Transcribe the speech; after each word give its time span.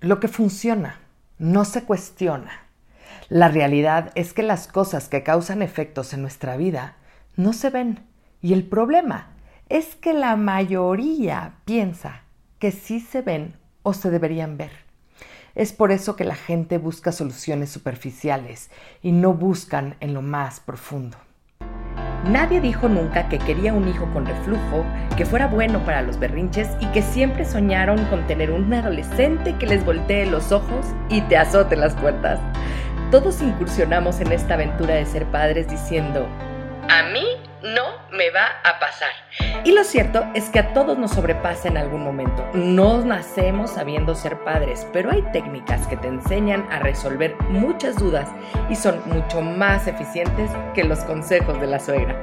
Lo 0.00 0.20
que 0.20 0.28
funciona 0.28 1.00
no 1.38 1.64
se 1.64 1.82
cuestiona. 1.82 2.52
La 3.28 3.48
realidad 3.48 4.12
es 4.14 4.32
que 4.32 4.44
las 4.44 4.68
cosas 4.68 5.08
que 5.08 5.24
causan 5.24 5.60
efectos 5.60 6.12
en 6.12 6.22
nuestra 6.22 6.56
vida 6.56 6.94
no 7.34 7.52
se 7.52 7.70
ven. 7.70 8.06
Y 8.40 8.52
el 8.52 8.62
problema 8.64 9.32
es 9.68 9.96
que 9.96 10.12
la 10.12 10.36
mayoría 10.36 11.54
piensa 11.64 12.22
que 12.60 12.70
sí 12.70 13.00
se 13.00 13.22
ven 13.22 13.56
o 13.82 13.92
se 13.92 14.10
deberían 14.10 14.56
ver. 14.56 14.70
Es 15.56 15.72
por 15.72 15.90
eso 15.90 16.14
que 16.14 16.22
la 16.22 16.36
gente 16.36 16.78
busca 16.78 17.10
soluciones 17.10 17.70
superficiales 17.70 18.70
y 19.02 19.10
no 19.10 19.34
buscan 19.34 19.96
en 19.98 20.14
lo 20.14 20.22
más 20.22 20.60
profundo. 20.60 21.18
Nadie 22.24 22.60
dijo 22.60 22.88
nunca 22.88 23.28
que 23.28 23.38
quería 23.38 23.72
un 23.72 23.88
hijo 23.88 24.06
con 24.12 24.26
reflujo, 24.26 24.84
que 25.16 25.24
fuera 25.24 25.46
bueno 25.46 25.78
para 25.84 26.02
los 26.02 26.18
berrinches 26.18 26.68
y 26.80 26.86
que 26.86 27.02
siempre 27.02 27.44
soñaron 27.44 28.04
con 28.06 28.26
tener 28.26 28.50
un 28.50 28.72
adolescente 28.74 29.54
que 29.58 29.66
les 29.66 29.84
voltee 29.84 30.26
los 30.26 30.50
ojos 30.50 30.86
y 31.08 31.20
te 31.22 31.36
azote 31.36 31.76
las 31.76 31.94
puertas. 31.94 32.40
Todos 33.10 33.40
incursionamos 33.40 34.20
en 34.20 34.32
esta 34.32 34.54
aventura 34.54 34.94
de 34.94 35.06
ser 35.06 35.26
padres 35.26 35.68
diciendo, 35.68 36.26
a 36.88 37.04
mí 37.12 37.24
no 37.62 37.84
me 38.12 38.30
va 38.30 38.46
a 38.64 38.78
pasar. 38.78 39.10
Y 39.64 39.72
lo 39.72 39.84
cierto 39.84 40.24
es 40.34 40.48
que 40.50 40.60
a 40.60 40.72
todos 40.72 40.98
nos 40.98 41.12
sobrepasa 41.12 41.68
en 41.68 41.76
algún 41.76 42.02
momento. 42.02 42.46
No 42.54 43.04
nacemos 43.04 43.70
sabiendo 43.70 44.14
ser 44.14 44.38
padres, 44.44 44.86
pero 44.92 45.10
hay 45.10 45.22
técnicas 45.32 45.86
que 45.86 45.96
te 45.96 46.08
enseñan 46.08 46.66
a 46.70 46.78
resolver 46.78 47.34
muchas 47.50 47.96
dudas 47.96 48.28
y 48.68 48.76
son 48.76 49.00
mucho 49.06 49.40
más 49.40 49.86
eficientes 49.86 50.50
que 50.74 50.84
los 50.84 51.00
consejos 51.00 51.60
de 51.60 51.66
la 51.66 51.80
suegra. 51.80 52.16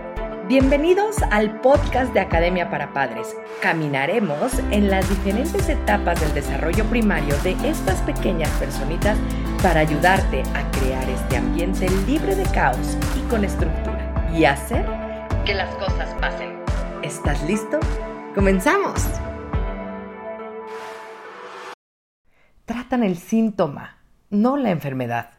Bienvenidos 0.47 1.15
al 1.31 1.59
podcast 1.61 2.13
de 2.13 2.19
Academia 2.19 2.69
para 2.69 2.93
Padres. 2.93 3.35
Caminaremos 3.61 4.59
en 4.69 4.91
las 4.91 5.09
diferentes 5.09 5.67
etapas 5.69 6.21
del 6.21 6.35
desarrollo 6.35 6.83
primario 6.85 7.35
de 7.37 7.55
estas 7.67 7.99
pequeñas 8.03 8.51
personitas 8.59 9.17
para 9.63 9.79
ayudarte 9.79 10.43
a 10.53 10.69
crear 10.77 11.09
este 11.09 11.37
ambiente 11.37 11.89
libre 12.05 12.35
de 12.35 12.45
caos 12.51 12.95
y 13.17 13.27
con 13.27 13.43
estructura 13.43 14.05
y 14.35 14.45
hacer 14.45 14.85
que 15.45 15.53
las 15.53 15.75
cosas 15.75 16.11
pasen. 16.15 16.59
¿Estás 17.03 17.43
listo? 17.43 17.79
¡Comenzamos! 18.33 18.99
Tratan 22.65 23.03
el 23.03 23.17
síntoma, 23.17 23.99
no 24.31 24.57
la 24.57 24.71
enfermedad. 24.71 25.29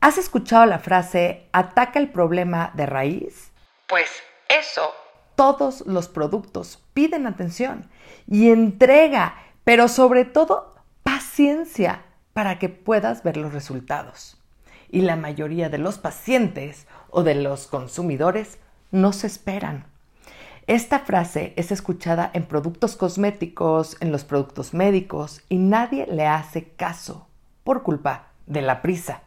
¿Has 0.00 0.16
escuchado 0.16 0.64
la 0.64 0.78
frase 0.78 1.46
ataca 1.52 1.98
el 1.98 2.10
problema 2.10 2.72
de 2.74 2.86
raíz? 2.86 3.52
Pues 3.86 4.08
eso. 4.48 4.90
Todos 5.34 5.86
los 5.86 6.08
productos 6.08 6.82
piden 6.94 7.26
atención 7.26 7.90
y 8.26 8.48
entrega, 8.48 9.34
pero 9.62 9.88
sobre 9.88 10.24
todo 10.24 10.74
paciencia 11.02 12.04
para 12.32 12.58
que 12.58 12.70
puedas 12.70 13.22
ver 13.22 13.36
los 13.36 13.52
resultados. 13.52 14.42
Y 14.88 15.02
la 15.02 15.16
mayoría 15.16 15.68
de 15.68 15.76
los 15.76 15.98
pacientes 15.98 16.86
o 17.10 17.22
de 17.22 17.34
los 17.34 17.66
consumidores 17.66 18.58
no 18.90 19.12
se 19.12 19.26
esperan. 19.26 19.84
Esta 20.66 20.98
frase 20.98 21.54
es 21.56 21.72
escuchada 21.72 22.30
en 22.34 22.44
productos 22.44 22.96
cosméticos, 22.96 23.96
en 24.00 24.12
los 24.12 24.24
productos 24.24 24.74
médicos 24.74 25.40
y 25.48 25.56
nadie 25.56 26.06
le 26.06 26.26
hace 26.26 26.68
caso 26.72 27.26
por 27.64 27.82
culpa 27.82 28.28
de 28.46 28.60
la 28.60 28.82
prisa. 28.82 29.22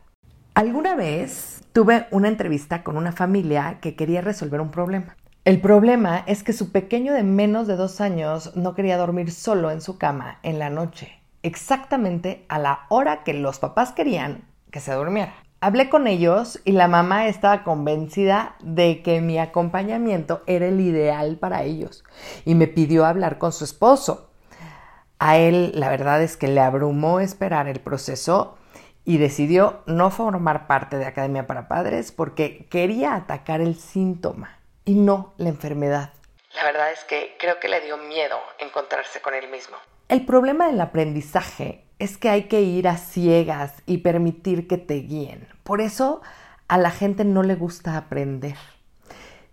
Alguna 0.54 0.96
vez 0.96 1.64
tuve 1.74 2.08
una 2.12 2.28
entrevista 2.28 2.84
con 2.84 2.98
una 2.98 3.12
familia 3.12 3.80
que 3.82 3.96
quería 3.96 4.22
resolver 4.22 4.62
un 4.62 4.70
problema. 4.70 5.16
El 5.44 5.60
problema 5.60 6.24
es 6.28 6.44
que 6.44 6.54
su 6.54 6.72
pequeño 6.72 7.14
de 7.14 7.24
menos 7.24 7.66
de 7.66 7.76
dos 7.76 8.02
años 8.02 8.56
no 8.56 8.76
quería 8.76 8.98
dormir 8.98 9.32
solo 9.32 9.72
en 9.72 9.82
su 9.82 9.98
cama 9.98 10.38
en 10.44 10.60
la 10.60 10.70
noche, 10.70 11.20
exactamente 11.42 12.46
a 12.50 12.60
la 12.60 12.82
hora 12.90 13.24
que 13.24 13.34
los 13.34 13.58
papás 13.58 13.94
querían 13.94 14.44
que 14.70 14.80
se 14.80 14.94
durmiera. 14.94 15.34
Hablé 15.64 15.92
con 15.92 16.08
ellos 16.08 16.60
y 16.66 16.72
la 16.72 16.88
mamá 16.88 17.28
estaba 17.28 17.64
convencida 17.64 18.56
de 18.62 19.04
que 19.04 19.22
mi 19.22 19.38
acompañamiento 19.38 20.42
era 20.48 20.66
el 20.66 20.82
ideal 20.82 21.38
para 21.38 21.62
ellos 21.62 22.04
y 22.46 22.56
me 22.56 22.66
pidió 22.66 23.06
hablar 23.06 23.38
con 23.38 23.52
su 23.52 23.64
esposo. 23.64 24.32
A 25.20 25.38
él 25.38 25.74
la 25.76 25.90
verdad 25.90 26.24
es 26.24 26.36
que 26.36 26.48
le 26.48 26.62
abrumó 26.62 27.20
esperar 27.20 27.68
el 27.68 27.80
proceso 27.80 28.58
y 29.06 29.20
decidió 29.20 29.84
no 29.86 30.10
formar 30.10 30.66
parte 30.66 30.98
de 30.98 31.06
Academia 31.06 31.46
para 31.46 31.68
Padres 31.68 32.12
porque 32.12 32.66
quería 32.72 33.14
atacar 33.14 33.62
el 33.62 33.76
síntoma 33.76 34.58
y 34.84 34.96
no 34.96 35.36
la 35.38 35.50
enfermedad. 35.50 36.12
La 36.56 36.64
verdad 36.64 36.92
es 36.92 37.04
que 37.04 37.36
creo 37.40 37.60
que 37.60 37.70
le 37.70 37.82
dio 37.82 37.98
miedo 37.98 38.40
encontrarse 38.58 39.22
con 39.22 39.36
él 39.36 39.48
mismo. 39.52 39.78
El 40.12 40.26
problema 40.26 40.68
del 40.68 40.82
aprendizaje 40.82 41.86
es 41.98 42.18
que 42.18 42.28
hay 42.28 42.50
que 42.50 42.62
ir 42.64 42.90
a 42.90 42.98
ciegas 42.98 43.72
y 43.86 44.00
permitir 44.00 44.68
que 44.68 44.78
te 44.78 44.96
guíen. 44.96 45.48
Por 45.64 45.80
eso 45.80 46.20
a 46.68 46.78
la 46.78 46.92
gente 46.92 47.24
no 47.24 47.44
le 47.44 47.56
gusta 47.56 47.96
aprender. 47.96 48.58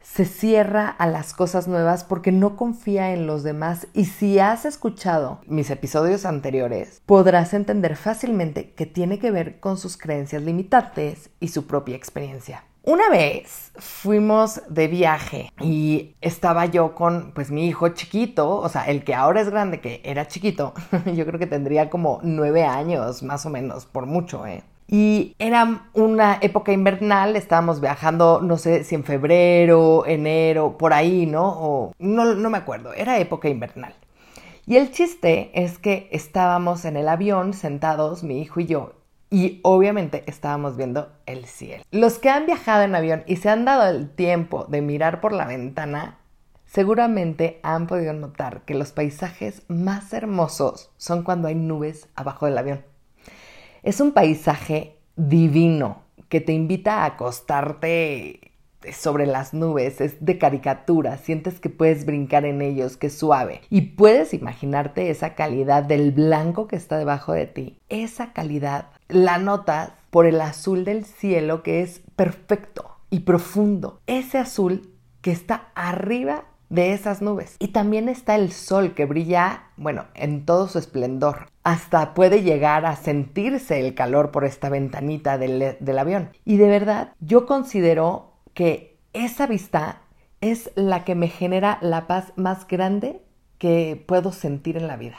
Se 0.03 0.25
cierra 0.25 0.89
a 0.89 1.07
las 1.07 1.33
cosas 1.33 1.69
nuevas 1.69 2.03
porque 2.03 2.33
no 2.33 2.57
confía 2.57 3.13
en 3.13 3.29
los 3.29 3.45
demás 3.45 3.87
y 3.95 4.07
si 4.07 4.41
has 4.41 4.65
escuchado 4.65 5.43
mis 5.47 5.71
episodios 5.71 6.25
anteriores, 6.25 7.03
podrás 7.07 7.55
entender 7.55 7.95
fácilmente 7.95 8.73
que 8.73 8.87
tiene 8.87 9.21
que 9.21 9.31
ver 9.31 9.61
con 9.61 9.79
sus 9.79 9.97
creencias 9.97 10.43
limitantes 10.43 11.31
y 11.39 11.49
su 11.49 11.69
propia 11.69 11.95
experiencia. 11.95 12.65
Una 12.89 13.11
vez 13.11 13.71
fuimos 13.77 14.63
de 14.71 14.89
viaje 14.89 15.53
y 15.61 16.15
estaba 16.23 16.65
yo 16.65 16.95
con 16.95 17.33
pues 17.35 17.51
mi 17.51 17.67
hijo 17.69 17.91
chiquito, 17.91 18.49
o 18.57 18.69
sea, 18.71 18.85
el 18.85 19.05
que 19.05 19.15
ahora 19.15 19.43
es 19.43 19.51
grande, 19.51 19.83
que 19.83 20.01
era 20.05 20.27
chiquito, 20.27 20.73
yo 21.15 21.27
creo 21.27 21.39
que 21.39 21.47
tendría 21.47 21.91
como 21.91 22.19
nueve 22.23 22.65
años 22.65 23.23
más 23.23 23.45
o 23.45 23.51
menos, 23.51 23.85
por 23.85 24.07
mucho, 24.07 24.47
¿eh? 24.47 24.63
Y 24.87 25.35
era 25.39 25.83
una 25.93 26.39
época 26.41 26.73
invernal, 26.73 27.37
estábamos 27.37 27.83
viajando, 27.83 28.41
no 28.43 28.57
sé 28.57 28.85
si 28.85 28.95
en 28.95 29.05
febrero, 29.05 30.07
enero, 30.07 30.79
por 30.79 30.95
ahí, 30.95 31.27
¿no? 31.27 31.47
O 31.47 31.93
no, 31.99 32.35
no 32.35 32.49
me 32.49 32.57
acuerdo, 32.57 32.95
era 32.95 33.19
época 33.19 33.51
invernal. 33.51 33.95
Y 34.67 34.77
el 34.77 34.93
chiste 34.93 35.51
es 35.53 35.79
que 35.79 36.09
estábamos 36.11 36.87
en 36.87 36.97
el 36.97 37.11
avión 37.11 37.53
sentados, 37.53 38.23
mi 38.23 38.41
hijo 38.41 38.61
y 38.61 38.67
yo, 38.67 38.93
y 39.31 39.61
obviamente 39.63 40.25
estábamos 40.27 40.77
viendo 40.77 41.13
el 41.27 41.47
cielo. 41.47 41.85
Los 41.91 42.19
que 42.19 42.31
han 42.31 42.47
viajado 42.47 42.83
en 42.83 42.95
avión 42.95 43.25
y 43.27 43.37
se 43.37 43.51
han 43.51 43.65
dado 43.65 43.89
el 43.89 44.11
tiempo 44.11 44.65
de 44.65 44.81
mirar 44.81 45.21
por 45.21 45.33
la 45.33 45.47
ventana, 45.47 46.19
seguramente 46.65 47.61
han 47.63 47.87
podido 47.87 48.13
notar 48.13 48.63
que 48.63 48.75
los 48.75 48.93
paisajes 48.93 49.63
más 49.69 50.13
hermosos 50.13 50.91
son 50.97 51.23
cuando 51.23 51.49
hay 51.49 51.55
nubes 51.55 52.09
abajo 52.15 52.47
del 52.47 52.59
avión. 52.59 52.85
Es 53.83 54.01
un 54.01 54.13
paisaje 54.13 54.97
divino 55.17 56.03
que 56.29 56.41
te 56.41 56.53
invita 56.53 57.03
a 57.03 57.07
acostarte 57.07 58.49
sobre 58.93 59.27
las 59.27 59.55
nubes, 59.55 60.01
es 60.01 60.25
de 60.25 60.39
caricatura, 60.39 61.17
sientes 61.19 61.61
que 61.61 61.69
puedes 61.69 62.07
brincar 62.07 62.45
en 62.45 62.63
ellos, 62.63 62.97
que 62.97 63.09
es 63.09 63.19
suave. 63.19 63.61
Y 63.71 63.81
puedes 63.83 64.33
imaginarte 64.35 65.11
esa 65.11 65.35
calidad 65.35 65.83
del 65.83 66.13
blanco 66.13 66.69
que 66.69 66.77
está 66.77 66.97
debajo 66.97 67.33
de 67.33 67.47
ti. 67.47 67.79
Esa 67.89 68.33
calidad 68.33 68.91
la 69.09 69.39
notas 69.39 69.93
por 70.11 70.27
el 70.27 70.41
azul 70.41 70.85
del 70.85 71.05
cielo 71.05 71.63
que 71.63 71.83
es 71.83 72.03
perfecto 72.17 72.97
y 73.11 73.21
profundo. 73.21 74.01
Ese 74.07 74.39
azul 74.39 74.95
que 75.21 75.31
está 75.31 75.69
arriba 75.75 76.45
de 76.69 76.93
esas 76.93 77.23
nubes. 77.23 77.57
Y 77.59 77.69
también 77.69 78.09
está 78.09 78.35
el 78.35 78.53
sol 78.53 78.95
que 78.95 79.07
brilla, 79.07 79.65
bueno, 79.77 80.05
en 80.15 80.45
todo 80.45 80.69
su 80.69 80.79
esplendor. 80.79 81.49
Hasta 81.65 82.15
puede 82.15 82.43
llegar 82.43 82.85
a 82.85 82.97
sentirse 82.97 83.81
el 83.81 83.95
calor 83.95 84.31
por 84.31 84.45
esta 84.45 84.69
ventanita 84.69 85.39
del, 85.39 85.77
del 85.81 85.99
avión. 85.99 86.31
Y 86.45 86.57
de 86.57 86.69
verdad, 86.69 87.13
yo 87.21 87.47
considero 87.47 88.33
que 88.55 88.99
esa 89.13 89.47
vista 89.47 90.03
es 90.41 90.71
la 90.75 91.05
que 91.05 91.15
me 91.15 91.29
genera 91.29 91.79
la 91.81 92.07
paz 92.07 92.33
más 92.37 92.67
grande 92.69 93.23
que 93.59 94.03
puedo 94.07 94.33
sentir 94.33 94.77
en 94.77 94.87
la 94.87 94.97
vida. 94.97 95.17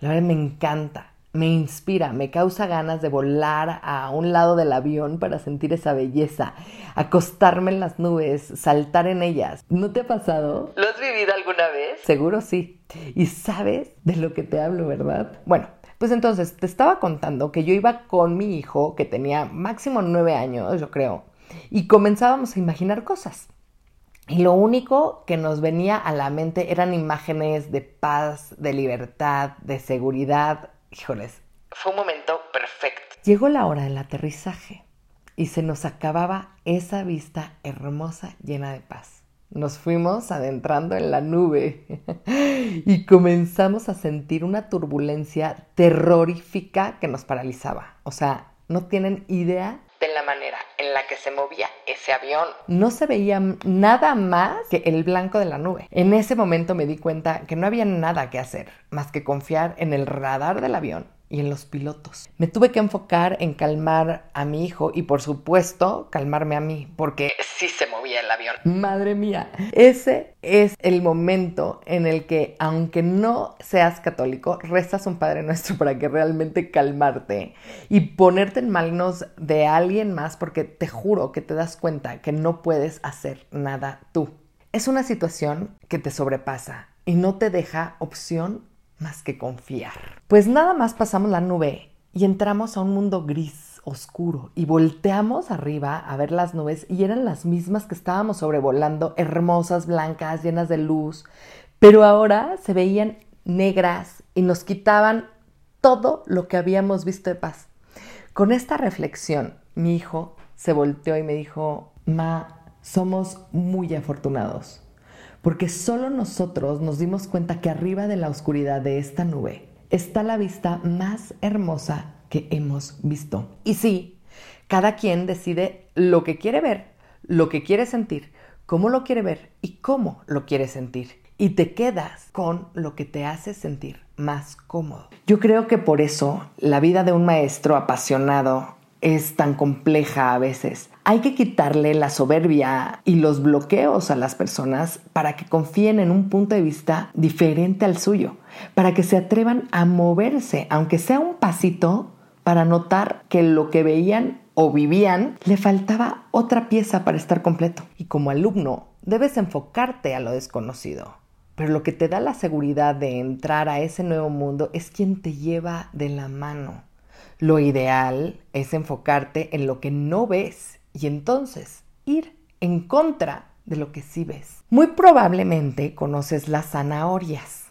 La 0.00 0.08
verdad 0.08 0.26
me 0.26 0.32
encanta 0.32 1.12
me 1.32 1.46
inspira, 1.46 2.12
me 2.12 2.30
causa 2.30 2.66
ganas 2.66 3.00
de 3.00 3.08
volar 3.08 3.80
a 3.82 4.10
un 4.10 4.32
lado 4.32 4.56
del 4.56 4.72
avión 4.72 5.18
para 5.18 5.38
sentir 5.38 5.72
esa 5.72 5.92
belleza, 5.92 6.54
acostarme 6.94 7.70
en 7.70 7.80
las 7.80 7.98
nubes, 7.98 8.52
saltar 8.56 9.06
en 9.06 9.22
ellas. 9.22 9.64
¿No 9.68 9.92
te 9.92 10.00
ha 10.00 10.06
pasado? 10.06 10.72
¿Lo 10.76 10.88
has 10.88 11.00
vivido 11.00 11.32
alguna 11.34 11.68
vez? 11.68 12.00
Seguro 12.02 12.40
sí. 12.40 12.82
Y 13.14 13.26
sabes 13.26 13.92
de 14.02 14.16
lo 14.16 14.34
que 14.34 14.42
te 14.42 14.60
hablo, 14.60 14.88
¿verdad? 14.88 15.40
Bueno, 15.46 15.68
pues 15.98 16.10
entonces 16.10 16.56
te 16.56 16.66
estaba 16.66 16.98
contando 16.98 17.52
que 17.52 17.62
yo 17.62 17.74
iba 17.74 18.06
con 18.08 18.36
mi 18.36 18.56
hijo, 18.56 18.96
que 18.96 19.04
tenía 19.04 19.44
máximo 19.44 20.02
nueve 20.02 20.34
años, 20.34 20.80
yo 20.80 20.90
creo, 20.90 21.24
y 21.70 21.86
comenzábamos 21.86 22.56
a 22.56 22.58
imaginar 22.58 23.04
cosas. 23.04 23.48
Y 24.26 24.42
lo 24.42 24.52
único 24.52 25.24
que 25.26 25.36
nos 25.36 25.60
venía 25.60 25.96
a 25.96 26.12
la 26.12 26.30
mente 26.30 26.72
eran 26.72 26.94
imágenes 26.94 27.70
de 27.70 27.80
paz, 27.80 28.54
de 28.58 28.72
libertad, 28.72 29.58
de 29.62 29.78
seguridad, 29.78 30.70
híjoles, 30.90 31.42
fue 31.70 31.92
un 31.92 31.98
momento 31.98 32.40
perfecto. 32.52 33.16
Llegó 33.24 33.48
la 33.48 33.66
hora 33.66 33.84
del 33.84 33.98
aterrizaje 33.98 34.84
y 35.36 35.46
se 35.46 35.62
nos 35.62 35.84
acababa 35.84 36.56
esa 36.64 37.04
vista 37.04 37.54
hermosa 37.62 38.36
llena 38.42 38.72
de 38.72 38.80
paz. 38.80 39.22
nos 39.50 39.78
fuimos 39.78 40.30
adentrando 40.30 40.94
en 40.94 41.10
la 41.10 41.20
nube 41.20 42.04
y 42.26 43.04
comenzamos 43.04 43.88
a 43.88 43.94
sentir 43.94 44.44
una 44.44 44.68
turbulencia 44.68 45.66
terrorífica 45.74 46.98
que 47.00 47.08
nos 47.08 47.24
paralizaba. 47.24 47.96
O 48.04 48.12
sea, 48.12 48.52
no 48.68 48.86
tienen 48.86 49.24
idea 49.26 49.80
de 50.00 50.08
la 50.08 50.22
manera 50.22 50.58
en 50.78 50.94
la 50.94 51.06
que 51.06 51.16
se 51.16 51.30
movía 51.30 51.68
ese 51.86 52.12
avión. 52.12 52.48
No 52.66 52.90
se 52.90 53.06
veía 53.06 53.40
nada 53.64 54.14
más 54.14 54.66
que 54.70 54.82
el 54.86 55.04
blanco 55.04 55.38
de 55.38 55.44
la 55.44 55.58
nube. 55.58 55.86
En 55.90 56.14
ese 56.14 56.34
momento 56.34 56.74
me 56.74 56.86
di 56.86 56.96
cuenta 56.96 57.42
que 57.46 57.56
no 57.56 57.66
había 57.66 57.84
nada 57.84 58.30
que 58.30 58.38
hacer 58.38 58.70
más 58.90 59.12
que 59.12 59.22
confiar 59.22 59.74
en 59.76 59.92
el 59.92 60.06
radar 60.06 60.60
del 60.60 60.74
avión 60.74 61.19
y 61.30 61.40
en 61.40 61.48
los 61.48 61.64
pilotos. 61.64 62.28
Me 62.36 62.48
tuve 62.48 62.70
que 62.70 62.80
enfocar 62.80 63.38
en 63.40 63.54
calmar 63.54 64.28
a 64.34 64.44
mi 64.44 64.66
hijo 64.66 64.90
y 64.92 65.02
por 65.02 65.22
supuesto 65.22 66.08
calmarme 66.10 66.56
a 66.56 66.60
mí, 66.60 66.92
porque 66.96 67.32
sí 67.40 67.68
se 67.68 67.86
movía 67.86 68.20
el 68.20 68.30
avión. 68.30 68.56
Madre 68.64 69.14
mía, 69.14 69.50
ese 69.72 70.34
es 70.42 70.74
el 70.80 71.00
momento 71.00 71.80
en 71.86 72.06
el 72.06 72.26
que, 72.26 72.56
aunque 72.58 73.02
no 73.02 73.54
seas 73.60 74.00
católico, 74.00 74.58
rezas 74.62 75.06
un 75.06 75.18
Padre 75.18 75.42
Nuestro 75.42 75.76
para 75.76 75.98
que 75.98 76.08
realmente 76.08 76.70
calmarte 76.70 77.54
y 77.88 78.00
ponerte 78.00 78.60
en 78.60 78.70
manos 78.70 79.26
de 79.36 79.66
alguien 79.66 80.12
más, 80.12 80.36
porque 80.36 80.64
te 80.64 80.88
juro 80.88 81.30
que 81.30 81.40
te 81.40 81.54
das 81.54 81.76
cuenta 81.76 82.20
que 82.20 82.32
no 82.32 82.62
puedes 82.62 83.00
hacer 83.04 83.46
nada 83.52 84.00
tú. 84.12 84.30
Es 84.72 84.88
una 84.88 85.02
situación 85.02 85.76
que 85.88 85.98
te 85.98 86.10
sobrepasa 86.10 86.88
y 87.04 87.14
no 87.14 87.38
te 87.38 87.50
deja 87.50 87.96
opción 87.98 88.69
más 89.00 89.22
que 89.22 89.38
confiar. 89.38 89.92
Pues 90.28 90.46
nada 90.46 90.74
más 90.74 90.94
pasamos 90.94 91.30
la 91.30 91.40
nube 91.40 91.90
y 92.12 92.24
entramos 92.24 92.76
a 92.76 92.82
un 92.82 92.90
mundo 92.90 93.24
gris, 93.24 93.80
oscuro, 93.84 94.52
y 94.54 94.66
volteamos 94.66 95.50
arriba 95.50 95.98
a 95.98 96.16
ver 96.16 96.32
las 96.32 96.54
nubes 96.54 96.86
y 96.88 97.04
eran 97.04 97.24
las 97.24 97.44
mismas 97.44 97.86
que 97.86 97.94
estábamos 97.94 98.38
sobrevolando, 98.38 99.14
hermosas, 99.16 99.86
blancas, 99.86 100.42
llenas 100.42 100.68
de 100.68 100.76
luz, 100.76 101.24
pero 101.78 102.04
ahora 102.04 102.56
se 102.62 102.74
veían 102.74 103.18
negras 103.44 104.22
y 104.34 104.42
nos 104.42 104.64
quitaban 104.64 105.26
todo 105.80 106.22
lo 106.26 106.46
que 106.46 106.58
habíamos 106.58 107.04
visto 107.04 107.30
de 107.30 107.36
paz. 107.36 107.68
Con 108.34 108.52
esta 108.52 108.76
reflexión, 108.76 109.54
mi 109.74 109.96
hijo 109.96 110.36
se 110.56 110.72
volteó 110.72 111.16
y 111.16 111.22
me 111.22 111.34
dijo, 111.34 111.92
Ma, 112.04 112.74
somos 112.82 113.38
muy 113.52 113.94
afortunados 113.94 114.82
porque 115.42 115.68
solo 115.68 116.10
nosotros 116.10 116.80
nos 116.80 116.98
dimos 116.98 117.26
cuenta 117.26 117.60
que 117.60 117.70
arriba 117.70 118.06
de 118.06 118.16
la 118.16 118.28
oscuridad 118.28 118.80
de 118.80 118.98
esta 118.98 119.24
nube 119.24 119.68
está 119.90 120.22
la 120.22 120.36
vista 120.36 120.80
más 120.84 121.34
hermosa 121.40 122.14
que 122.28 122.46
hemos 122.50 122.98
visto. 123.02 123.48
Y 123.64 123.74
sí, 123.74 124.18
cada 124.68 124.96
quien 124.96 125.26
decide 125.26 125.88
lo 125.94 126.24
que 126.24 126.38
quiere 126.38 126.60
ver, 126.60 126.86
lo 127.22 127.48
que 127.48 127.62
quiere 127.62 127.86
sentir, 127.86 128.32
cómo 128.66 128.88
lo 128.88 129.02
quiere 129.02 129.22
ver 129.22 129.50
y 129.62 129.78
cómo 129.78 130.22
lo 130.26 130.46
quiere 130.46 130.68
sentir. 130.68 131.20
Y 131.38 131.50
te 131.50 131.74
quedas 131.74 132.28
con 132.32 132.68
lo 132.74 132.94
que 132.94 133.04
te 133.04 133.24
hace 133.24 133.54
sentir 133.54 134.00
más 134.16 134.56
cómodo. 134.56 135.08
Yo 135.26 135.40
creo 135.40 135.66
que 135.66 135.78
por 135.78 136.00
eso 136.00 136.44
la 136.58 136.78
vida 136.78 137.02
de 137.02 137.12
un 137.12 137.24
maestro 137.24 137.76
apasionado 137.76 138.76
es 139.00 139.36
tan 139.36 139.54
compleja 139.54 140.34
a 140.34 140.38
veces. 140.38 140.90
Hay 141.04 141.20
que 141.20 141.34
quitarle 141.34 141.94
la 141.94 142.10
soberbia 142.10 143.00
y 143.04 143.16
los 143.16 143.42
bloqueos 143.42 144.10
a 144.10 144.16
las 144.16 144.34
personas 144.34 145.00
para 145.12 145.36
que 145.36 145.46
confíen 145.46 145.98
en 145.98 146.10
un 146.10 146.28
punto 146.28 146.54
de 146.54 146.62
vista 146.62 147.10
diferente 147.14 147.84
al 147.84 147.98
suyo, 147.98 148.36
para 148.74 148.94
que 148.94 149.02
se 149.02 149.16
atrevan 149.16 149.68
a 149.72 149.84
moverse, 149.84 150.66
aunque 150.70 150.98
sea 150.98 151.18
un 151.18 151.36
pasito, 151.36 152.12
para 152.44 152.64
notar 152.64 153.24
que 153.28 153.42
lo 153.42 153.70
que 153.70 153.82
veían 153.82 154.40
o 154.54 154.72
vivían 154.72 155.38
le 155.44 155.56
faltaba 155.56 156.24
otra 156.30 156.68
pieza 156.68 157.04
para 157.04 157.16
estar 157.16 157.42
completo. 157.42 157.82
Y 157.96 158.04
como 158.04 158.30
alumno, 158.30 158.88
debes 159.02 159.36
enfocarte 159.36 160.14
a 160.14 160.20
lo 160.20 160.32
desconocido. 160.32 161.14
Pero 161.54 161.72
lo 161.72 161.82
que 161.82 161.92
te 161.92 162.08
da 162.08 162.20
la 162.20 162.34
seguridad 162.34 162.94
de 162.94 163.18
entrar 163.18 163.68
a 163.68 163.80
ese 163.80 164.02
nuevo 164.02 164.30
mundo 164.30 164.70
es 164.72 164.90
quien 164.90 165.20
te 165.20 165.34
lleva 165.34 165.90
de 165.92 166.08
la 166.08 166.28
mano 166.28 166.89
lo 167.40 167.58
ideal 167.58 168.38
es 168.52 168.74
enfocarte 168.74 169.54
en 169.56 169.66
lo 169.66 169.80
que 169.80 169.90
no 169.90 170.26
ves 170.26 170.78
y 170.92 171.06
entonces 171.06 171.82
ir 172.04 172.36
en 172.60 172.80
contra 172.80 173.46
de 173.64 173.76
lo 173.76 173.92
que 173.92 174.02
sí 174.02 174.24
ves. 174.24 174.62
Muy 174.68 174.88
probablemente 174.88 175.94
conoces 175.94 176.48
las 176.48 176.70
zanahorias. 176.70 177.64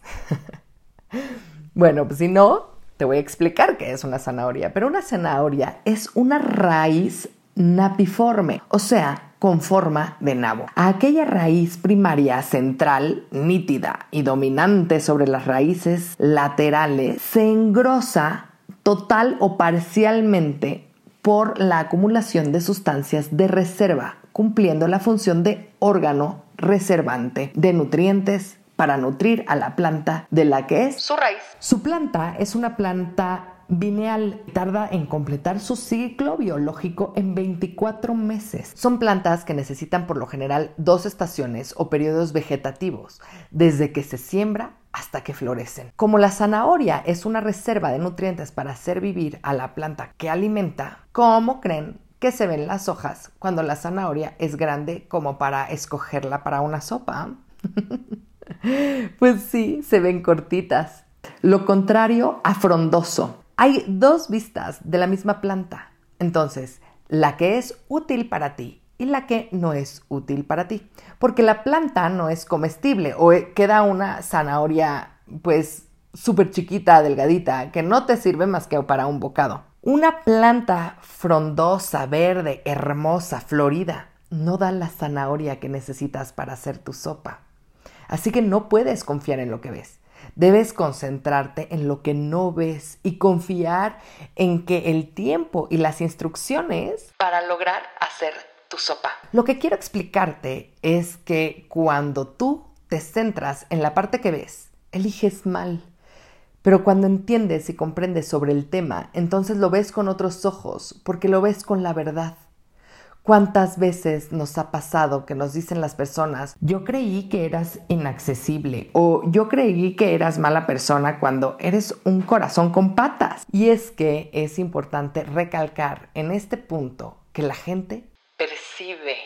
bueno, 1.74 2.08
pues 2.08 2.20
si 2.20 2.28
no, 2.28 2.70
te 2.98 3.06
voy 3.06 3.18
a 3.18 3.22
explicar 3.22 3.78
qué 3.78 3.92
es 3.92 4.04
una 4.04 4.20
zanahoria. 4.20 4.74
Pero 4.74 4.88
una 4.88 5.02
zanahoria 5.02 5.80
es 5.86 6.10
una 6.16 6.40
raíz 6.40 7.30
napiforme, 7.56 8.62
o 8.70 8.80
sea, 8.80 9.34
con 9.40 9.62
forma 9.62 10.18
de 10.20 10.36
nabo. 10.36 10.66
Aquella 10.76 11.26
raíz 11.26 11.78
primaria 11.78 12.42
central, 12.42 13.26
nítida 13.32 14.08
y 14.12 14.24
dominante 14.24 15.00
sobre 15.00 15.28
las 15.28 15.46
raíces 15.46 16.16
laterales, 16.18 17.22
se 17.22 17.50
engrosa 17.50 18.49
total 18.90 19.38
o 19.40 19.56
parcialmente 19.56 20.88
por 21.22 21.60
la 21.60 21.78
acumulación 21.78 22.52
de 22.52 22.60
sustancias 22.60 23.38
de 23.38 23.48
reserva, 23.48 24.16
cumpliendo 24.32 24.88
la 24.88 25.00
función 25.00 25.44
de 25.44 25.70
órgano 25.78 26.42
reservante 26.58 27.52
de 27.54 27.72
nutrientes 27.72 28.58
para 28.76 28.98
nutrir 28.98 29.46
a 29.48 29.56
la 29.56 29.76
planta 29.76 30.26
de 30.32 30.46
la 30.46 30.66
que 30.66 30.88
es 30.88 31.02
su 31.04 31.16
raíz. 31.16 31.38
Su 31.60 31.84
planta 31.84 32.36
es 32.40 32.56
una 32.56 32.78
planta 32.78 33.60
Vineal 33.68 34.42
tarda 34.52 34.90
en 34.92 35.06
completar 35.06 35.60
su 35.60 35.76
ciclo 35.76 36.38
biológico 36.38 37.14
en 37.16 37.36
24 37.36 38.16
meses. 38.16 38.72
Son 38.74 38.98
plantas 38.98 39.46
que 39.46 39.54
necesitan 39.54 40.08
por 40.08 40.18
lo 40.18 40.26
general 40.26 40.74
dos 40.78 41.06
estaciones 41.06 41.76
o 41.78 41.92
periodos 41.92 42.34
vegetativos, 42.34 43.22
desde 43.52 43.92
que 43.92 44.02
se 44.02 44.18
siembra 44.18 44.79
hasta 44.92 45.22
que 45.22 45.34
florecen. 45.34 45.92
Como 45.96 46.18
la 46.18 46.32
zanahoria 46.32 47.04
es 47.06 47.26
una 47.26 47.42
reserva 47.42 47.92
de 47.92 48.00
nutrientes 48.00 48.52
para 48.52 48.72
hacer 48.72 49.02
vivir 49.02 49.40
a 49.44 49.54
la 49.54 49.76
planta 49.76 50.14
que 50.18 50.30
alimenta, 50.30 51.00
¿cómo 51.12 51.62
creen 51.62 52.00
que 52.20 52.32
se 52.32 52.48
ven 52.48 52.68
las 52.68 52.90
hojas 52.90 53.32
cuando 53.40 53.64
la 53.64 53.76
zanahoria 53.76 54.36
es 54.40 54.56
grande 54.56 55.08
como 55.08 55.38
para 55.38 55.70
escogerla 55.70 56.44
para 56.44 56.62
una 56.62 56.82
sopa? 56.82 57.36
pues 59.20 59.42
sí, 59.44 59.82
se 59.84 60.00
ven 60.00 60.22
cortitas. 60.22 61.06
Lo 61.42 61.66
contrario 61.66 62.42
a 62.44 62.56
frondoso. 62.56 63.44
Hay 63.56 63.84
dos 63.88 64.30
vistas 64.30 64.80
de 64.84 64.98
la 64.98 65.08
misma 65.08 65.42
planta. 65.42 65.92
Entonces, 66.18 66.82
la 67.08 67.38
que 67.38 67.58
es 67.58 67.78
útil 67.88 68.30
para 68.30 68.56
ti 68.56 68.82
y 69.00 69.06
la 69.06 69.26
que 69.26 69.50
no 69.52 69.74
es 69.74 70.04
útil 70.10 70.46
para 70.46 70.68
ti. 70.68 70.88
Porque 71.18 71.42
la 71.42 71.64
planta 71.64 72.10
no 72.10 72.30
es 72.30 72.46
comestible 72.46 73.16
o 73.18 73.34
eh, 73.34 73.54
queda 73.54 73.82
una 73.82 74.22
zanahoria 74.22 75.14
pues 75.42 75.86
súper 76.14 76.52
chiquita, 76.52 77.02
delgadita, 77.02 77.72
que 77.72 77.82
no 77.82 78.06
te 78.06 78.18
sirve 78.18 78.46
más 78.46 78.68
que 78.68 78.80
para 78.84 79.08
un 79.08 79.20
bocado. 79.20 79.64
Una 79.82 80.22
planta 80.22 80.98
frondosa, 81.02 82.06
verde, 82.06 82.62
hermosa, 82.66 83.40
florida, 83.40 84.10
no 84.30 84.58
da 84.58 84.72
la 84.72 84.90
zanahoria 84.90 85.60
que 85.60 85.70
necesitas 85.70 86.34
para 86.34 86.54
hacer 86.54 86.78
tu 86.78 86.92
sopa. 86.92 87.40
Así 88.08 88.32
que 88.32 88.42
no 88.42 88.68
puedes 88.68 89.06
confiar 89.06 89.40
en 89.40 89.50
lo 89.50 89.62
que 89.62 89.72
ves. 89.72 90.00
Debes 90.36 90.74
concentrarte 90.74 91.74
en 91.74 91.88
lo 91.88 92.02
que 92.02 92.14
no 92.14 92.52
ves 92.52 93.00
y 93.04 93.18
confiar 93.18 94.00
en 94.36 94.66
que 94.66 94.92
el 94.92 95.14
tiempo 95.14 95.68
y 95.72 95.78
las 95.78 96.02
instrucciones 96.02 97.14
para 97.18 97.46
lograr 97.48 97.82
hacer 98.02 98.34
tu 98.70 98.78
sopa. 98.78 99.10
Lo 99.34 99.44
que 99.44 99.60
quiero 99.60 99.76
explicarte 99.76 100.74
es 100.82 101.18
que 101.18 101.66
cuando 101.68 102.28
tú 102.28 102.66
te 102.88 103.02
centras 103.02 103.66
en 103.70 103.82
la 103.82 103.94
parte 103.94 104.22
que 104.22 104.32
ves, 104.32 104.70
eliges 104.92 105.46
mal. 105.46 105.84
Pero 106.62 106.84
cuando 106.84 107.08
entiendes 107.08 107.70
y 107.70 107.74
comprendes 107.74 108.28
sobre 108.28 108.52
el 108.52 108.70
tema, 108.70 109.10
entonces 109.14 109.58
lo 109.58 109.70
ves 109.70 109.92
con 109.92 110.08
otros 110.08 110.46
ojos, 110.46 111.00
porque 111.04 111.30
lo 111.30 111.42
ves 111.42 111.64
con 111.64 111.84
la 111.84 111.94
verdad. 111.94 112.36
¿Cuántas 113.24 113.78
veces 113.78 114.32
nos 114.32 114.58
ha 114.58 114.72
pasado 114.72 115.26
que 115.26 115.36
nos 115.36 115.54
dicen 115.54 115.82
las 115.82 115.94
personas, 115.94 116.56
yo 116.62 116.84
creí 116.84 117.30
que 117.30 117.46
eras 117.46 117.80
inaccesible 117.88 118.90
o 118.94 119.22
yo 119.30 119.50
creí 119.50 119.96
que 119.96 120.16
eras 120.16 120.40
mala 120.40 120.66
persona 120.66 121.20
cuando 121.20 121.56
eres 121.60 121.96
un 122.06 122.22
corazón 122.22 122.72
con 122.72 122.96
patas? 122.96 123.46
Y 123.52 123.70
es 123.70 123.92
que 123.92 124.32
es 124.34 124.58
importante 124.58 125.24
recalcar 125.24 126.10
en 126.14 126.32
este 126.32 126.58
punto 126.58 127.18
que 127.32 127.44
la 127.44 127.54
gente 127.54 128.10
percibe, 128.40 129.18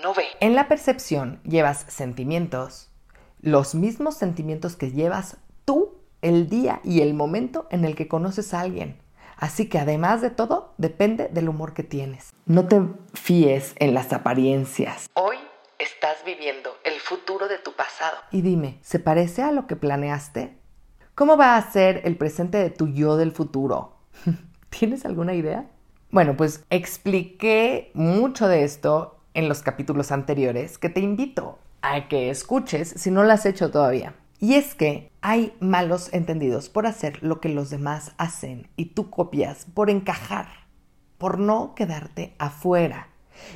no 0.00 0.14
ve. 0.14 0.26
En 0.38 0.54
la 0.54 0.68
percepción 0.68 1.40
llevas 1.42 1.84
sentimientos, 1.88 2.88
los 3.40 3.74
mismos 3.74 4.16
sentimientos 4.16 4.76
que 4.76 4.92
llevas 4.92 5.38
tú 5.64 5.98
el 6.22 6.48
día 6.48 6.80
y 6.84 7.00
el 7.00 7.14
momento 7.14 7.66
en 7.70 7.84
el 7.84 7.96
que 7.96 8.06
conoces 8.06 8.54
a 8.54 8.60
alguien. 8.60 9.02
Así 9.36 9.68
que 9.68 9.80
además 9.80 10.22
de 10.22 10.30
todo, 10.30 10.72
depende 10.78 11.28
del 11.28 11.48
humor 11.48 11.74
que 11.74 11.82
tienes. 11.82 12.32
No 12.46 12.68
te 12.68 12.80
fíes 13.12 13.74
en 13.80 13.92
las 13.92 14.12
apariencias. 14.12 15.10
Hoy 15.14 15.36
estás 15.80 16.24
viviendo 16.24 16.70
el 16.84 17.00
futuro 17.00 17.48
de 17.48 17.58
tu 17.58 17.72
pasado. 17.72 18.16
Y 18.30 18.42
dime, 18.42 18.78
¿se 18.82 19.00
parece 19.00 19.42
a 19.42 19.50
lo 19.50 19.66
que 19.66 19.74
planeaste? 19.74 20.56
¿Cómo 21.16 21.36
va 21.36 21.56
a 21.56 21.72
ser 21.72 22.02
el 22.04 22.16
presente 22.16 22.58
de 22.58 22.70
tu 22.70 22.86
yo 22.86 23.16
del 23.16 23.32
futuro? 23.32 23.96
¿Tienes 24.70 25.04
alguna 25.04 25.34
idea? 25.34 25.66
Bueno, 26.14 26.36
pues 26.36 26.62
expliqué 26.70 27.90
mucho 27.92 28.46
de 28.46 28.62
esto 28.62 29.18
en 29.34 29.48
los 29.48 29.62
capítulos 29.62 30.12
anteriores 30.12 30.78
que 30.78 30.88
te 30.88 31.00
invito 31.00 31.58
a 31.82 32.06
que 32.06 32.30
escuches 32.30 32.88
si 32.88 33.10
no 33.10 33.24
lo 33.24 33.32
has 33.32 33.46
hecho 33.46 33.72
todavía. 33.72 34.14
Y 34.38 34.54
es 34.54 34.76
que 34.76 35.10
hay 35.22 35.56
malos 35.58 36.10
entendidos 36.12 36.68
por 36.68 36.86
hacer 36.86 37.20
lo 37.24 37.40
que 37.40 37.48
los 37.48 37.68
demás 37.68 38.12
hacen 38.16 38.68
y 38.76 38.94
tú 38.94 39.10
copias 39.10 39.66
por 39.74 39.90
encajar, 39.90 40.46
por 41.18 41.40
no 41.40 41.74
quedarte 41.74 42.36
afuera. 42.38 43.08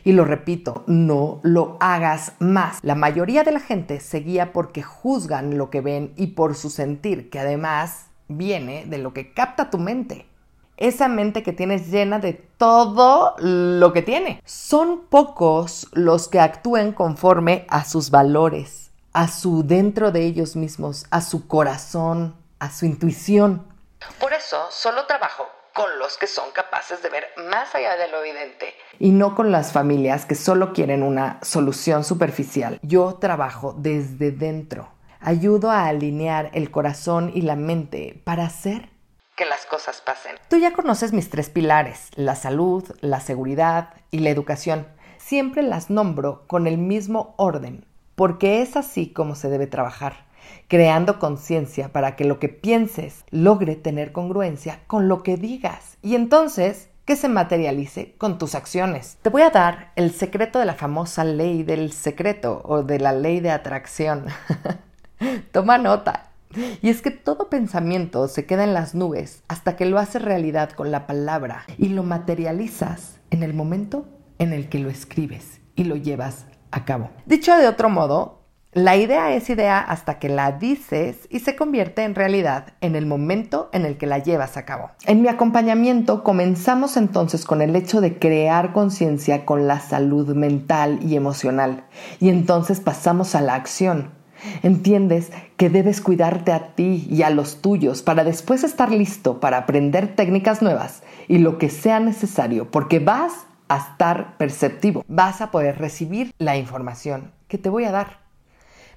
Y 0.02 0.10
lo 0.10 0.24
repito, 0.24 0.82
no 0.88 1.38
lo 1.44 1.76
hagas 1.78 2.32
más. 2.40 2.80
La 2.82 2.96
mayoría 2.96 3.44
de 3.44 3.52
la 3.52 3.60
gente 3.60 4.00
se 4.00 4.18
guía 4.18 4.52
porque 4.52 4.82
juzgan 4.82 5.58
lo 5.58 5.70
que 5.70 5.80
ven 5.80 6.12
y 6.16 6.26
por 6.28 6.56
su 6.56 6.70
sentir, 6.70 7.30
que 7.30 7.38
además 7.38 8.06
viene 8.26 8.84
de 8.84 8.98
lo 8.98 9.12
que 9.12 9.32
capta 9.32 9.70
tu 9.70 9.78
mente. 9.78 10.26
Esa 10.78 11.08
mente 11.08 11.42
que 11.42 11.52
tienes 11.52 11.90
llena 11.90 12.20
de 12.20 12.34
todo 12.34 13.34
lo 13.38 13.92
que 13.92 14.00
tiene. 14.00 14.40
Son 14.44 15.06
pocos 15.06 15.88
los 15.92 16.28
que 16.28 16.38
actúen 16.38 16.92
conforme 16.92 17.66
a 17.68 17.84
sus 17.84 18.10
valores, 18.12 18.92
a 19.12 19.26
su 19.26 19.66
dentro 19.66 20.12
de 20.12 20.22
ellos 20.22 20.54
mismos, 20.54 21.06
a 21.10 21.20
su 21.20 21.48
corazón, 21.48 22.36
a 22.60 22.70
su 22.70 22.86
intuición. 22.86 23.66
Por 24.20 24.32
eso 24.32 24.66
solo 24.70 25.04
trabajo 25.06 25.46
con 25.74 25.98
los 25.98 26.16
que 26.16 26.28
son 26.28 26.44
capaces 26.52 27.02
de 27.02 27.08
ver 27.08 27.24
más 27.50 27.74
allá 27.74 27.96
de 27.96 28.06
lo 28.06 28.22
evidente 28.22 28.72
y 29.00 29.10
no 29.10 29.34
con 29.34 29.50
las 29.50 29.72
familias 29.72 30.26
que 30.26 30.36
solo 30.36 30.72
quieren 30.72 31.02
una 31.02 31.40
solución 31.42 32.04
superficial. 32.04 32.78
Yo 32.82 33.14
trabajo 33.14 33.74
desde 33.76 34.30
dentro. 34.30 34.90
Ayudo 35.18 35.72
a 35.72 35.86
alinear 35.86 36.50
el 36.52 36.70
corazón 36.70 37.32
y 37.34 37.42
la 37.42 37.56
mente 37.56 38.22
para 38.24 38.44
hacer 38.44 38.90
las 39.46 39.66
cosas 39.66 40.00
pasen. 40.00 40.36
Tú 40.48 40.56
ya 40.56 40.72
conoces 40.72 41.12
mis 41.12 41.30
tres 41.30 41.50
pilares, 41.50 42.10
la 42.14 42.34
salud, 42.34 42.84
la 43.00 43.20
seguridad 43.20 43.94
y 44.10 44.20
la 44.20 44.30
educación. 44.30 44.86
Siempre 45.18 45.62
las 45.62 45.90
nombro 45.90 46.44
con 46.46 46.66
el 46.66 46.78
mismo 46.78 47.34
orden, 47.36 47.84
porque 48.14 48.62
es 48.62 48.76
así 48.76 49.12
como 49.12 49.34
se 49.34 49.48
debe 49.48 49.66
trabajar 49.66 50.28
creando 50.68 51.18
conciencia 51.18 51.90
para 51.92 52.16
que 52.16 52.24
lo 52.24 52.38
que 52.38 52.48
pienses 52.48 53.24
logre 53.30 53.76
tener 53.76 54.12
congruencia 54.12 54.80
con 54.86 55.08
lo 55.08 55.22
que 55.22 55.36
digas 55.36 55.96
y 56.02 56.14
entonces 56.14 56.90
que 57.04 57.16
se 57.16 57.28
materialice 57.28 58.14
con 58.18 58.36
tus 58.36 58.54
acciones. 58.54 59.16
Te 59.22 59.30
voy 59.30 59.40
a 59.40 59.48
dar 59.50 59.92
el 59.96 60.12
secreto 60.12 60.58
de 60.58 60.66
la 60.66 60.74
famosa 60.74 61.24
ley 61.24 61.62
del 61.62 61.92
secreto 61.92 62.60
o 62.64 62.82
de 62.82 63.00
la 63.00 63.12
ley 63.12 63.40
de 63.40 63.50
atracción. 63.50 64.26
Toma 65.52 65.78
nota. 65.78 66.27
Y 66.82 66.88
es 66.88 67.02
que 67.02 67.10
todo 67.10 67.50
pensamiento 67.50 68.28
se 68.28 68.46
queda 68.46 68.64
en 68.64 68.74
las 68.74 68.94
nubes 68.94 69.42
hasta 69.48 69.76
que 69.76 69.86
lo 69.86 69.98
haces 69.98 70.22
realidad 70.22 70.70
con 70.70 70.90
la 70.90 71.06
palabra 71.06 71.64
y 71.76 71.88
lo 71.88 72.02
materializas 72.02 73.20
en 73.30 73.42
el 73.42 73.54
momento 73.54 74.06
en 74.38 74.52
el 74.52 74.68
que 74.68 74.78
lo 74.78 74.90
escribes 74.90 75.60
y 75.76 75.84
lo 75.84 75.96
llevas 75.96 76.46
a 76.70 76.84
cabo. 76.84 77.10
Dicho 77.26 77.56
de 77.56 77.68
otro 77.68 77.88
modo, 77.88 78.38
la 78.72 78.96
idea 78.96 79.34
es 79.34 79.48
idea 79.48 79.78
hasta 79.78 80.18
que 80.18 80.28
la 80.28 80.52
dices 80.52 81.26
y 81.30 81.40
se 81.40 81.56
convierte 81.56 82.04
en 82.04 82.14
realidad 82.14 82.74
en 82.82 82.96
el 82.96 83.06
momento 83.06 83.70
en 83.72 83.86
el 83.86 83.96
que 83.96 84.06
la 84.06 84.18
llevas 84.18 84.58
a 84.58 84.66
cabo. 84.66 84.90
En 85.06 85.22
mi 85.22 85.28
acompañamiento 85.28 86.22
comenzamos 86.22 86.98
entonces 86.98 87.46
con 87.46 87.62
el 87.62 87.74
hecho 87.74 88.02
de 88.02 88.18
crear 88.18 88.72
conciencia 88.74 89.46
con 89.46 89.66
la 89.66 89.80
salud 89.80 90.34
mental 90.34 90.98
y 91.02 91.16
emocional 91.16 91.84
y 92.20 92.28
entonces 92.28 92.80
pasamos 92.80 93.34
a 93.34 93.40
la 93.40 93.54
acción. 93.54 94.12
Entiendes 94.62 95.30
que 95.56 95.70
debes 95.70 96.00
cuidarte 96.00 96.52
a 96.52 96.74
ti 96.74 97.06
y 97.10 97.22
a 97.22 97.30
los 97.30 97.60
tuyos 97.60 98.02
para 98.02 98.24
después 98.24 98.64
estar 98.64 98.90
listo 98.90 99.40
para 99.40 99.58
aprender 99.58 100.14
técnicas 100.14 100.62
nuevas 100.62 101.02
y 101.26 101.38
lo 101.38 101.58
que 101.58 101.70
sea 101.70 102.00
necesario 102.00 102.70
porque 102.70 102.98
vas 102.98 103.46
a 103.68 103.78
estar 103.78 104.36
perceptivo, 104.38 105.04
vas 105.08 105.40
a 105.40 105.50
poder 105.50 105.78
recibir 105.78 106.32
la 106.38 106.56
información 106.56 107.32
que 107.48 107.58
te 107.58 107.68
voy 107.68 107.84
a 107.84 107.92
dar. 107.92 108.20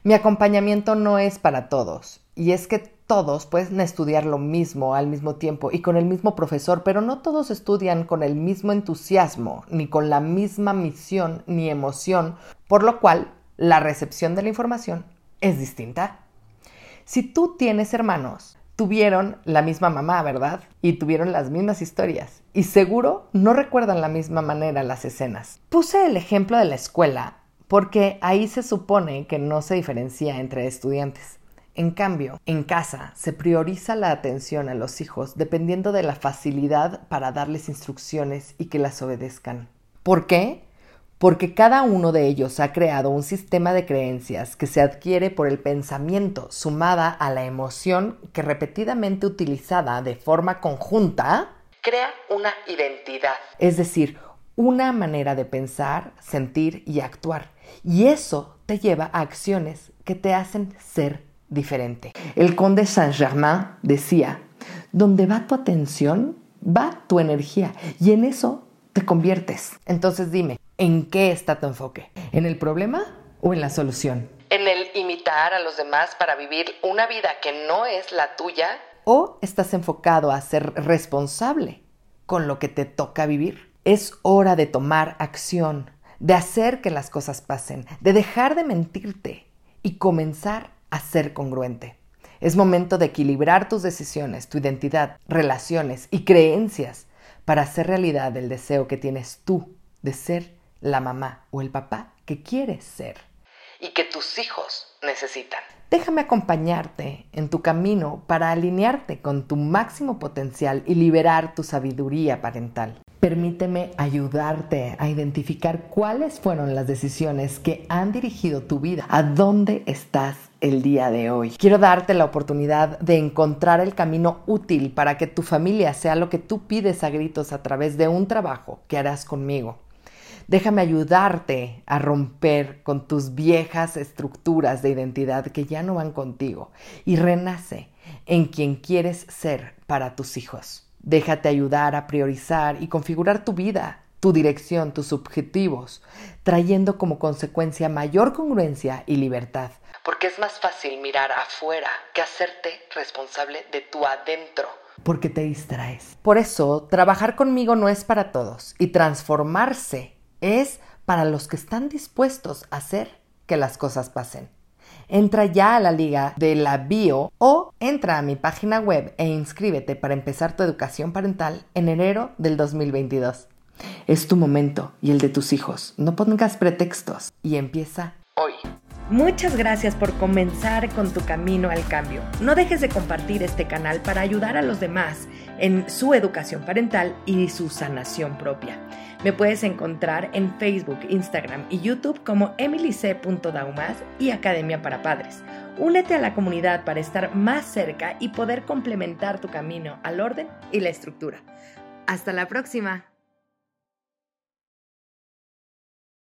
Mi 0.04 0.14
acompañamiento 0.14 0.96
no 0.96 1.20
es 1.20 1.38
para 1.38 1.70
todos, 1.70 2.22
y 2.36 2.54
es 2.54 2.68
que 2.68 2.80
todos 2.80 3.46
pueden 3.46 3.82
estudiar 3.82 4.26
lo 4.26 4.38
mismo 4.38 4.96
al 4.96 5.06
mismo 5.08 5.36
tiempo 5.36 5.70
y 5.72 5.82
con 5.82 5.98
el 5.98 6.06
mismo 6.06 6.36
profesor, 6.36 6.82
pero 6.84 7.02
no 7.02 7.20
todos 7.20 7.52
estudian 7.52 8.06
con 8.06 8.24
el 8.24 8.36
mismo 8.36 8.72
entusiasmo, 8.72 9.66
ni 9.70 9.88
con 9.88 10.10
la 10.10 10.22
misma 10.22 10.74
misión 10.74 11.44
ni 11.46 11.70
emoción, 11.70 12.36
por 12.68 12.84
lo 12.84 13.00
cual 13.00 13.32
la 13.58 13.80
recepción 13.80 14.34
de 14.34 14.44
la 14.44 14.50
información 14.50 15.04
es 15.42 15.60
distinta. 15.60 16.20
Si 17.06 17.24
tú 17.24 17.56
tienes 17.58 17.94
hermanos, 17.94 18.58
tuvieron 18.76 19.38
la 19.44 19.62
misma 19.62 19.90
mamá, 19.90 20.24
¿verdad? 20.24 20.62
Y 20.82 20.94
tuvieron 20.94 21.32
las 21.32 21.50
mismas 21.50 21.82
historias. 21.82 22.42
Y 22.54 22.64
seguro 22.64 23.28
no 23.34 23.54
recuerdan 23.54 24.02
la 24.02 24.08
misma 24.08 24.42
manera 24.42 24.84
las 24.84 25.06
escenas. 25.06 25.60
Puse 25.70 26.06
el 26.06 26.18
ejemplo 26.18 26.58
de 26.58 26.66
la 26.66 26.76
escuela 26.76 27.38
porque 27.68 28.18
ahí 28.22 28.48
se 28.48 28.64
supone 28.64 29.28
que 29.28 29.40
no 29.40 29.62
se 29.62 29.76
diferencia 29.76 30.40
entre 30.40 30.68
estudiantes. 30.68 31.40
En 31.74 31.92
cambio, 31.92 32.38
en 32.46 32.64
casa 32.64 33.14
se 33.16 33.32
prioriza 33.32 33.96
la 33.96 34.12
atención 34.12 34.68
a 34.68 34.74
los 34.74 35.00
hijos 35.00 35.38
dependiendo 35.38 35.94
de 35.94 36.04
la 36.04 36.16
facilidad 36.16 37.08
para 37.08 37.32
darles 37.32 37.70
instrucciones 37.70 38.56
y 38.58 38.66
que 38.66 38.80
las 38.80 39.02
obedezcan. 39.02 39.70
¿Por 40.04 40.28
qué? 40.28 40.66
Porque 41.22 41.54
cada 41.54 41.84
uno 41.84 42.12
de 42.12 42.26
ellos 42.26 42.60
ha 42.60 42.74
creado 42.74 43.12
un 43.12 43.22
sistema 43.22 43.74
de 43.74 43.86
creencias 43.86 44.56
que 44.56 44.66
se 44.66 44.82
adquiere 44.82 45.30
por 45.30 45.48
el 45.48 45.60
pensamiento 45.60 46.48
sumada 46.50 47.10
a 47.10 47.30
la 47.30 47.46
emoción 47.46 48.18
que 48.34 48.42
repetidamente 48.42 49.28
utilizada 49.28 50.02
de 50.02 50.16
forma 50.16 50.60
conjunta 50.60 51.52
crea 51.82 52.10
una 52.32 52.50
identidad. 52.66 53.36
Es 53.60 53.78
decir, 53.78 54.18
una 54.56 54.94
manera 54.94 55.36
de 55.36 55.46
pensar, 55.46 56.14
sentir 56.20 56.82
y 56.88 57.02
actuar. 57.02 57.52
Y 57.84 58.08
eso 58.08 58.58
te 58.66 58.80
lleva 58.80 59.12
a 59.14 59.20
acciones 59.20 59.92
que 60.04 60.16
te 60.16 60.34
hacen 60.34 60.74
ser 60.80 61.24
diferente. 61.50 62.14
El 62.36 62.56
conde 62.56 62.88
Saint-Germain 62.88 63.68
decía, 63.84 64.42
donde 64.92 65.28
va 65.28 65.46
tu 65.46 65.54
atención, 65.54 66.40
va 66.66 67.04
tu 67.06 67.20
energía. 67.20 67.74
Y 68.00 68.12
en 68.12 68.24
eso 68.24 68.68
te 68.94 69.06
conviertes. 69.06 69.74
Entonces 69.86 70.32
dime, 70.32 70.58
¿en 70.82 71.06
qué 71.06 71.32
está 71.32 71.60
tu 71.60 71.68
enfoque? 71.68 72.10
¿En 72.32 72.48
el 72.48 72.58
problema 72.58 73.06
o 73.40 73.54
en 73.54 73.62
la 73.62 73.70
solución? 73.70 74.28
¿En 74.50 74.68
el 74.68 74.88
imitar 74.96 75.54
a 75.54 75.60
los 75.60 75.78
demás 75.78 76.16
para 76.18 76.36
vivir 76.36 76.66
una 76.82 77.06
vida 77.06 77.30
que 77.40 77.68
no 77.68 77.86
es 77.86 78.12
la 78.12 78.36
tuya? 78.36 78.68
¿O 79.04 79.38
estás 79.44 79.76
enfocado 79.76 80.32
a 80.32 80.42
ser 80.42 80.74
responsable 80.74 81.84
con 82.26 82.48
lo 82.48 82.58
que 82.58 82.68
te 82.68 82.86
toca 82.86 83.28
vivir? 83.28 83.72
Es 83.86 84.14
hora 84.24 84.56
de 84.56 84.66
tomar 84.66 85.18
acción, 85.20 85.92
de 86.18 86.34
hacer 86.34 86.82
que 86.82 86.90
las 86.90 87.12
cosas 87.12 87.42
pasen, 87.42 87.86
de 88.00 88.14
dejar 88.14 88.56
de 88.56 88.64
mentirte 88.64 89.46
y 89.84 89.98
comenzar 89.98 90.72
a 90.90 91.00
ser 91.00 91.34
congruente. 91.34 92.00
Es 92.40 92.56
momento 92.56 92.98
de 92.98 93.06
equilibrar 93.06 93.70
tus 93.70 93.84
decisiones, 93.84 94.50
tu 94.50 94.58
identidad, 94.58 95.18
relaciones 95.28 96.08
y 96.10 96.26
creencias 96.26 97.06
para 97.46 97.62
hacer 97.62 97.86
realidad 97.86 98.36
el 98.36 98.50
deseo 98.50 98.88
que 98.88 98.98
tienes 98.98 99.42
tú 99.46 99.76
de 100.02 100.14
ser 100.14 100.61
la 100.82 101.00
mamá 101.00 101.46
o 101.52 101.62
el 101.62 101.70
papá 101.70 102.14
que 102.26 102.44
quieres 102.44 102.84
ser 102.84 103.18
y 103.80 103.90
que 103.90 104.04
tus 104.04 104.38
hijos 104.38 104.88
necesitan. 105.04 105.60
Déjame 105.90 106.22
acompañarte 106.22 107.26
en 107.34 107.50
tu 107.50 107.62
camino 107.62 108.24
para 108.28 108.52
alinearte 108.52 109.20
con 109.20 109.48
tu 109.48 109.58
máximo 109.58 110.20
potencial 110.20 110.84
y 110.86 110.96
liberar 110.96 111.54
tu 111.54 111.64
sabiduría 111.64 112.42
parental. 112.42 113.02
Permíteme 113.20 113.92
ayudarte 113.98 114.96
a 114.98 115.10
identificar 115.10 115.90
cuáles 115.90 116.40
fueron 116.40 116.74
las 116.76 116.88
decisiones 116.88 117.60
que 117.60 117.86
han 117.90 118.12
dirigido 118.12 118.64
tu 118.64 118.80
vida, 118.80 119.06
a 119.10 119.22
dónde 119.22 119.84
estás 119.86 120.38
el 120.62 120.82
día 120.82 121.12
de 121.12 121.30
hoy. 121.30 121.52
Quiero 121.52 121.78
darte 121.78 122.14
la 122.14 122.26
oportunidad 122.26 122.98
de 123.00 123.18
encontrar 123.18 123.80
el 123.82 123.94
camino 123.94 124.42
útil 124.48 124.92
para 124.92 125.18
que 125.18 125.28
tu 125.28 125.42
familia 125.42 125.94
sea 125.94 126.16
lo 126.16 126.30
que 126.30 126.40
tú 126.40 126.68
pides 126.68 127.04
a 127.04 127.10
gritos 127.10 127.52
a 127.52 127.62
través 127.62 127.98
de 127.98 128.08
un 128.08 128.28
trabajo 128.28 128.80
que 128.88 128.98
harás 128.98 129.26
conmigo. 129.26 129.78
Déjame 130.52 130.82
ayudarte 130.82 131.82
a 131.86 131.98
romper 131.98 132.84
con 132.84 133.08
tus 133.08 133.36
viejas 133.36 133.96
estructuras 133.96 134.82
de 134.82 134.90
identidad 134.90 135.46
que 135.46 135.64
ya 135.64 135.82
no 135.82 135.96
van 135.96 136.12
contigo 136.12 136.72
y 137.06 137.16
renace 137.16 137.88
en 138.26 138.48
quien 138.48 138.76
quieres 138.76 139.26
ser 139.30 139.76
para 139.88 140.18
tus 140.18 140.36
hijos. 140.36 140.86
Déjate 141.00 141.48
ayudar 141.48 141.96
a 141.96 142.06
priorizar 142.06 142.84
y 142.84 142.90
configurar 142.90 143.46
tu 143.46 143.54
vida, 143.54 144.04
tu 144.20 144.34
dirección, 144.34 144.92
tus 144.92 145.14
objetivos, 145.14 146.04
trayendo 146.44 146.98
como 146.98 147.18
consecuencia 147.18 147.88
mayor 147.88 148.34
congruencia 148.34 149.06
y 149.08 149.16
libertad. 149.16 149.72
Porque 150.04 150.28
es 150.28 150.38
más 150.38 150.60
fácil 150.60 151.00
mirar 151.00 151.32
afuera 151.32 151.90
que 152.14 152.22
hacerte 152.22 152.72
responsable 152.94 153.60
de 153.72 153.80
tu 153.90 154.06
adentro. 154.06 154.68
Porque 155.04 155.30
te 155.30 155.44
distraes. 155.44 156.18
Por 156.22 156.38
eso, 156.38 156.90
trabajar 156.92 157.38
conmigo 157.38 157.78
no 157.78 157.88
es 157.88 158.04
para 158.04 158.34
todos 158.34 158.76
y 158.80 158.88
transformarse 158.88 160.20
es 160.42 160.80
para 161.06 161.26
los 161.26 161.48
que 161.48 161.56
están 161.56 161.90
dispuestos 161.90 162.66
a 162.72 162.78
hacer 162.78 163.10
que 163.46 163.58
las 163.58 163.78
cosas 163.78 164.10
pasen 164.10 164.50
entra 165.12 165.46
ya 165.46 165.76
a 165.76 165.80
la 165.80 165.92
liga 165.92 166.34
de 166.38 166.56
la 166.56 166.78
bio 166.78 167.32
o 167.38 167.74
entra 167.80 168.18
a 168.18 168.22
mi 168.22 168.36
página 168.36 168.80
web 168.80 169.14
e 169.18 169.28
inscríbete 169.28 169.96
para 169.96 170.14
empezar 170.14 170.56
tu 170.56 170.64
educación 170.64 171.12
parental 171.12 171.66
en 171.74 171.90
enero 171.90 172.32
del 172.38 172.58
2022. 172.58 173.48
Es 174.08 174.28
tu 174.28 174.36
momento 174.36 174.94
y 175.02 175.12
el 175.12 175.20
de 175.20 175.30
tus 175.30 175.54
hijos. 175.54 175.94
No 175.98 176.16
pongas 176.16 176.58
pretextos 176.58 177.32
y 177.44 177.58
empieza. 177.58 178.14
Muchas 179.12 179.58
gracias 179.58 179.94
por 179.94 180.14
comenzar 180.14 180.88
con 180.92 181.12
tu 181.12 181.20
camino 181.26 181.70
al 181.70 181.86
cambio. 181.86 182.22
No 182.40 182.56
dejes 182.56 182.80
de 182.80 182.88
compartir 182.88 183.44
este 183.44 183.68
canal 183.68 184.02
para 184.02 184.22
ayudar 184.22 184.56
a 184.56 184.62
los 184.62 184.80
demás 184.80 185.28
en 185.60 185.90
su 185.90 186.14
educación 186.14 186.64
parental 186.64 187.14
y 187.26 187.50
su 187.50 187.68
sanación 187.68 188.38
propia. 188.38 188.78
Me 189.26 189.34
puedes 189.34 189.66
encontrar 189.66 190.30
en 190.32 190.58
Facebook, 190.60 191.00
Instagram 191.10 191.66
y 191.70 191.82
YouTube 191.82 192.24
como 192.24 192.56
emilyc.daumas 192.58 193.98
y 194.18 194.32
Academia 194.32 194.82
para 194.82 195.02
Padres. 195.02 195.44
Únete 195.78 196.16
a 196.16 196.20
la 196.20 196.34
comunidad 196.34 196.86
para 196.86 197.02
estar 197.02 197.36
más 197.36 197.66
cerca 197.66 198.16
y 198.22 198.30
poder 198.30 198.64
complementar 198.64 199.42
tu 199.42 199.50
camino 199.50 200.00
al 200.04 200.22
orden 200.22 200.48
y 200.72 200.80
la 200.80 200.88
estructura. 200.88 201.44
Hasta 202.08 202.32
la 202.32 202.48
próxima. 202.48 203.11